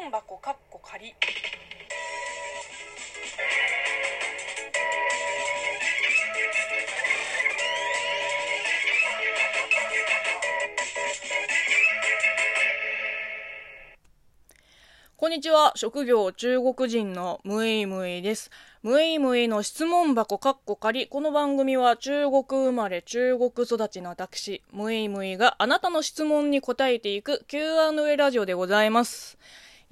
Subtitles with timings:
[0.00, 1.14] 問箱かっこ仮
[15.18, 15.72] こんにちは。
[15.76, 18.50] 職業中国人のムイムイです。
[18.82, 21.08] ムイムイの質問箱かっこ仮。
[21.08, 29.36] この番組は中国生まれ中国育ちの私、ムイムイがあなたの質問に答えていく Q&A ラジオでございます。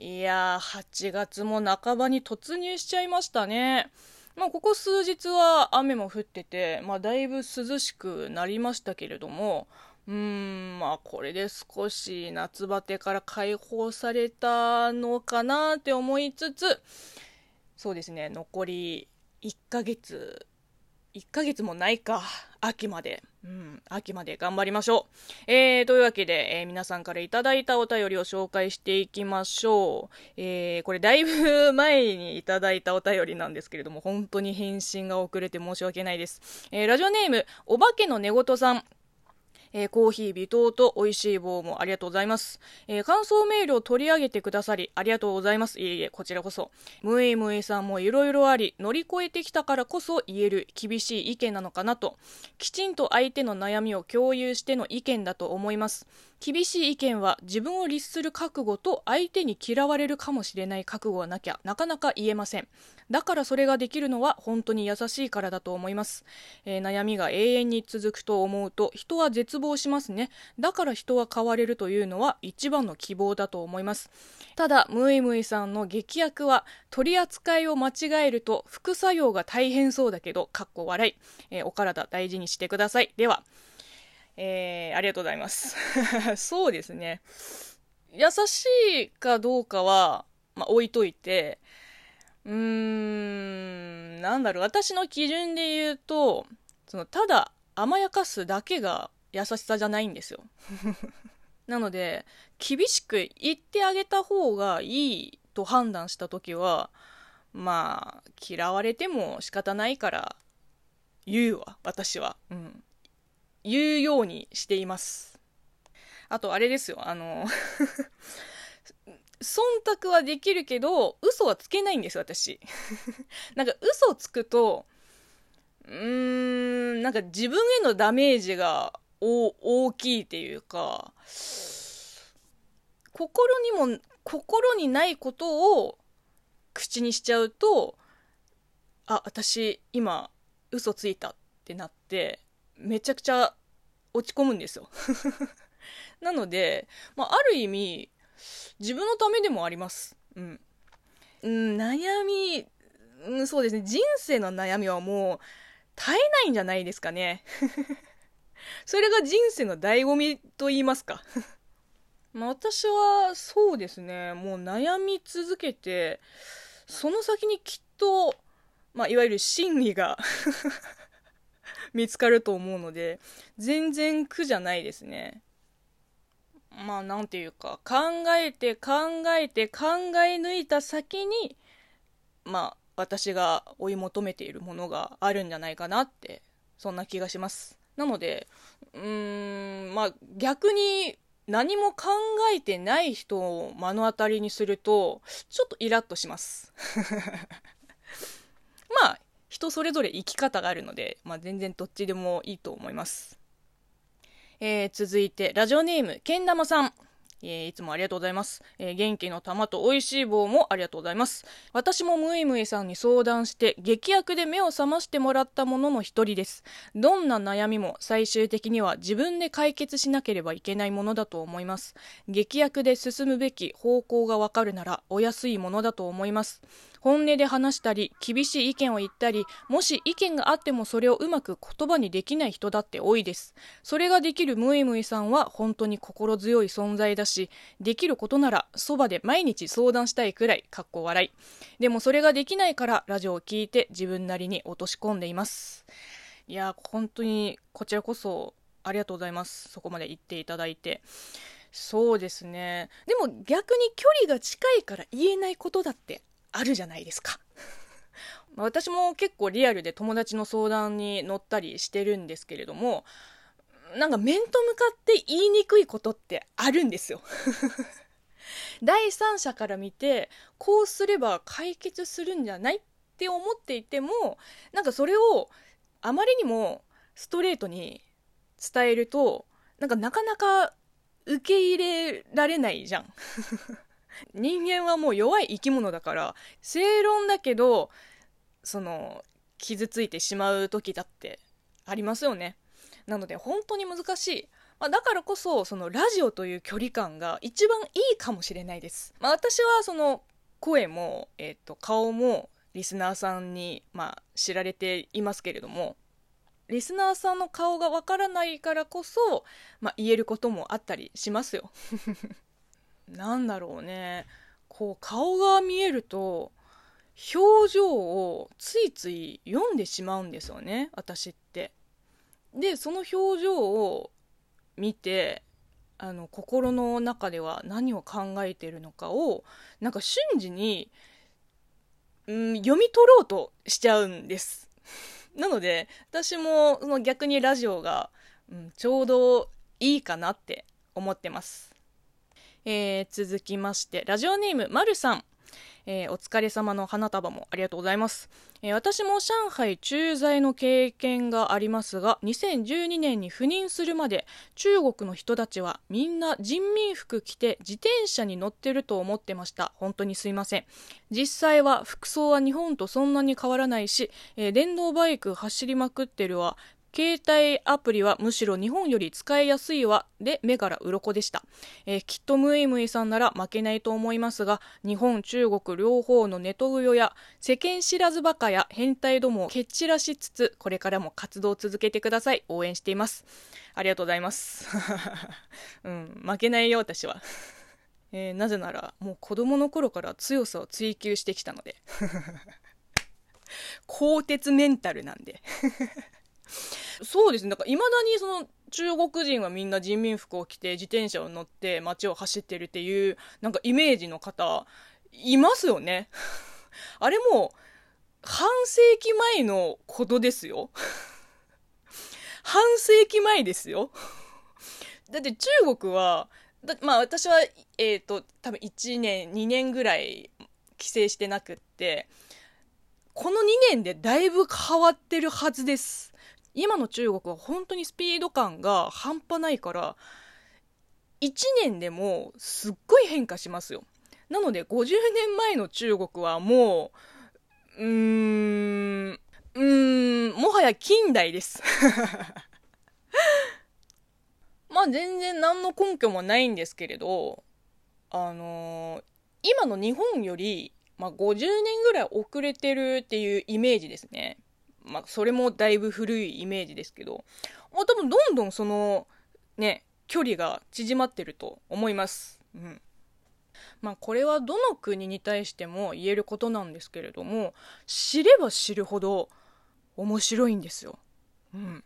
[0.01, 3.91] いやー、8月も半ばに突入しちゃいましたね。
[4.37, 7.43] まあ、ここ数日は雨も降ってて、まあ、だいぶ涼
[7.81, 9.67] しくなりましたけれども、
[10.07, 16.81] うーん、まあこれで少し夏バテから解放されたのかなって思いつつ、
[17.77, 19.09] そうですね、残り
[19.43, 20.47] 1ヶ月、
[21.13, 22.23] 1ヶ月もないか、
[22.61, 23.25] 秋まで。
[23.45, 25.07] うん、秋まで頑張りましょ
[25.47, 25.51] う。
[25.51, 30.15] えー、というわけで、えー、皆さんからいただいたお便りを紹介していきましょう。
[30.37, 36.41] えー、これだいぶ前にいただいたお便りなんですけれども、本当に返信が遅れて申し訳ないです。
[36.73, 38.85] えー、ラジオネーム、お化けの寝言さん。
[39.73, 42.61] えー、コーヒー微糖と美味しい棒もありがとうございます。
[42.87, 45.81] えー、感想メールを取り上げてくださりありがとうございます。
[45.81, 46.71] いえいえ、こちらこそ。
[47.03, 52.17] ムエムエさんもいろいろあり、乗り越えてきたからこそ言える厳しい意見なのかなと、
[52.59, 56.07] きちんと相手の悩みを共有しての意見だと思います。
[56.41, 62.69] 厳しい意見は自分を律する覚悟と相手に嫌われるかもしれない覚悟がなきゃなかなか言えません。
[63.11, 66.25] だからそれができるのは本当に優しいからだと思います。
[66.65, 70.31] えー、悩みが永遠に続くと思うと人は絶望しますね。
[70.61, 74.11] だから人は変われるというのは一番の希望だと思います。
[74.55, 81.15] ただ、ムイムイさんの劇薬は取り扱いを間違えると副作用が大変そうだけど、かっこ笑い。
[81.51, 83.13] えー、お体大事にしてください。
[83.17, 83.43] では。
[84.41, 85.75] えー、ありがとうございます。
[86.39, 87.21] そうですね。
[88.13, 88.67] 優し
[89.03, 90.25] いかどうかは、
[90.55, 91.59] まあ、置いといて、
[92.45, 96.47] うーん、なんだろう、私の基準で言うと、
[96.87, 100.45] その、ただ甘やかすだけが優しさじゃないんですよ。
[101.67, 102.25] なので、
[102.59, 106.91] 厳しく言ってあげた方がいいと判断した時は、
[107.53, 110.37] まあ、嫌われても仕方ないから
[111.27, 112.37] 言うわ、私は。
[112.53, 112.85] うん。
[113.69, 115.39] 言うようにしています。
[116.31, 117.47] あと、あれですよ、あの
[119.41, 119.61] 忖
[120.01, 122.61] 度はできるけど、嘘はつけないんです、私。
[123.55, 124.87] なんか、嘘つくと、
[125.87, 131.13] うーん、なんか自分へのダメージが大きいっていうか、
[133.13, 135.99] 心にも、心にないことを
[136.75, 137.99] 口にしちゃうと、
[139.07, 140.31] あ、私、今、
[140.71, 142.41] 嘘ついたってなって、
[142.77, 143.55] めちゃくちゃ
[144.19, 144.91] 落ち込むんですよ
[146.21, 148.11] なので、まあ、ある意味、
[148.81, 150.17] 自分のためでもあります。
[150.37, 150.61] うん。
[151.43, 152.67] うん、悩み、
[153.25, 153.83] うん、そうですね。
[153.83, 155.41] 人生の悩みはもう、
[155.97, 157.45] 絶えないんじゃないですかね。
[158.87, 161.23] それが人生の醍醐味と言いますか。
[162.33, 164.35] まあ私は、そうですね。
[164.35, 166.21] もう悩み続けて、
[166.87, 168.35] その先にきっと、
[168.95, 170.19] まあ、いわゆる真理が
[171.95, 173.21] 見つかると思うので、
[173.59, 175.43] 全然苦じゃないですね。
[176.71, 177.95] まあ、なんていうか、考
[178.37, 179.87] えて考えて考
[180.25, 181.57] え抜いた先に、
[182.45, 186.43] まあ、私が追い求めているものがあるんじゃないかなって、
[186.79, 187.79] そんな気がします。
[187.97, 188.47] なので、
[188.93, 191.19] うーん、まあ、逆に
[191.49, 192.11] 何も考
[192.55, 196.73] えてない人を目の当たりにすると、ちょっとイラッとします。
[199.03, 199.19] まあ、
[199.49, 203.39] 人それぞれ生き方があるので、まあ、全然どっちでもいいと思います。
[204.61, 206.93] えー、続いて、ラジオネーム、けん玉さん。
[207.43, 208.63] えー、いつもありがとうございます。
[208.79, 211.45] えー、元気の玉と美味しい棒もありがとうございます。
[211.73, 216.65] 私もムイムイさんに相談して、劇薬で目を覚ましてもらったものの一人です。
[216.97, 221.95] どんな悩みも最終的には自分で解決しなければいけないものだと思います。
[222.27, 226.61] 劇薬で進むべき方向がわかるなら、お安いものだと思います。
[227.01, 233.55] 本音で話したり、厳しい意見を言ったり、もし意見があってもそれをうまく言葉にできない人だって多いです。
[233.83, 237.51] それができるムイムイさんは本当に心強い存在だし、
[237.81, 241.31] できることならそばで毎日相談したいくらい、かっこ笑い。
[241.81, 245.85] でもそれができないからラジオを聞いて自分なりに落とし込んでいます。
[246.47, 249.69] いや、本当にこちらこそありがとうございます。
[249.69, 251.01] そこまで言っていただいて。
[251.71, 252.89] そうですね。
[253.07, 257.39] でも逆に距離が近いから言えないことだってあるじゃないですか。
[258.57, 263.05] 私も結構リアルで友達の相談に乗ったりしてるんですけれども、
[263.97, 267.23] なんか面と向かって言いにくいことってあるんですよ。
[268.83, 272.81] 第三者から見てこうすれば解決するんじゃないっ
[273.17, 274.39] て思っていても
[274.73, 275.51] なんかそれを
[276.01, 276.83] あまりにも
[277.15, 278.03] ストレートに
[278.73, 279.47] 伝えると
[279.79, 280.73] なんかなかなか
[281.27, 283.13] 受け入れられないじゃん
[284.35, 287.91] 人間はもう弱い生き物だから正論だけど
[288.63, 289.25] その
[289.59, 291.39] 傷ついてしまう時だって
[291.85, 292.57] ありますよね。
[293.07, 300.23] なので本当に難しい、まあ、だからこそそのラジオという距離感が一番いいかもしれないです、まあ、私はその
[300.61, 305.97] 声も、えーと、顔もリスナーさんに、まあ、知られていますけれども
[306.69, 309.45] リスナーさんの顔がわからないからこそ、
[309.81, 311.71] まあ、言えることもあったりしますよ。
[313.13, 314.27] なんだろうね。
[314.69, 316.53] こう顔が見えると
[317.35, 320.91] 表情をついつい読んでしまうんですよね。
[320.93, 321.73] 私って。
[322.55, 324.11] でその表情を
[324.77, 325.43] 見て
[325.99, 329.45] あの心の中では何を考えてるのかを
[329.81, 330.91] なんか瞬時に、
[332.29, 334.71] うん、読み取ろうとしちゃうんです。
[335.35, 338.11] なので私もその逆にラジオが、
[338.51, 341.75] うん、ちょうどいいかなって思ってます。
[342.65, 345.25] えー、続きましてラジオネームまるさん。
[345.91, 348.29] えー、お疲れ様の花束もありがとうございます、
[348.61, 359.73] えー、私も上海駐在の経験がありますが2012年に赴任するまで中国の人たちはみんな人民服着て自転車に乗ってると思ってました。
[359.77, 360.65] 本当にすいません。
[361.11, 366.59] 実際は服装は日本とそんなに変わらないし、えー、電動バイク走りまくってるわ。
[366.95, 371.43] 携帯アプリはむしろ日本より使いやすいわで目から鱗でした、
[371.87, 382.45] えー、きっとムイムイさんなら負けないと思いますが日本中国両方のネトウヨや世間知らずバカや変態どもを蹴散らしつつこれからも活動を続けてください。
[382.49, 383.25] 応援しています。
[383.75, 384.67] ありがとうございます。
[385.85, 387.23] うん負けないよ私は。
[388.13, 391.77] えー、なぜならもう子供の頃から強さを追求してきたので。
[393.87, 395.41] 鋼鉄メンタルなんで。
[397.03, 397.51] そうですね。
[397.51, 404.67] だから、未だにその、中国人はみんな人民服を着て自転車を乗って街を走ってるっていう、なんかイメージの方、
[405.13, 406.09] いますよね。
[407.01, 407.55] あれも、
[408.23, 410.71] 半世紀前のことですよ。
[412.43, 413.91] 半世紀前ですよ。
[415.11, 416.29] だって中国は、
[416.65, 417.41] だまあ私は、
[417.79, 420.31] えっ、ー、と、多分1年、2年ぐらい
[420.77, 422.09] 帰省してなくって、
[423.15, 426.15] この2年でだいぶ変わってるはずです。
[426.61, 429.95] 今の中国は本当にスピード感が半端ないから
[431.21, 431.33] 1
[431.63, 433.85] 年でもすっごい変化しますよ。
[434.29, 436.91] なので50年前の中国はも
[437.79, 441.63] ううーんうーんもはや近代です。
[444.69, 447.45] まあ全然何の根拠もないんですけれど
[448.11, 449.05] あのー、
[449.43, 454.39] 今の日本より、まあ、50年ぐらい遅れてるっていうイメージですね。
[454.85, 457.25] まあ、それもだいぶ古いイメージですけど、
[457.73, 459.07] まあ、多分どんどんその、
[459.57, 462.41] ね、距離が縮まってると思います。
[462.55, 462.81] うん。
[463.81, 467.55] まあ、これはどの国に対しても言えることなんですけれども、
[467.87, 469.29] 知れば知るほど
[469.97, 470.99] 面白いんですよ。
[471.55, 471.85] うん。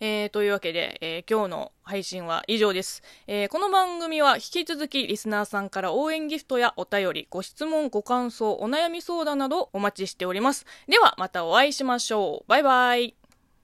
[0.00, 10.66] えー、というわけで、えー、今日の配信は以上です、えー、この番組は引き続きリスナーさんから応援ギフトやお便り、ご質問、ご感想、お悩み相談などお待ちしております。
[10.88, 12.48] ではまたお会いしましょう。
[12.48, 13.25] バイバイ。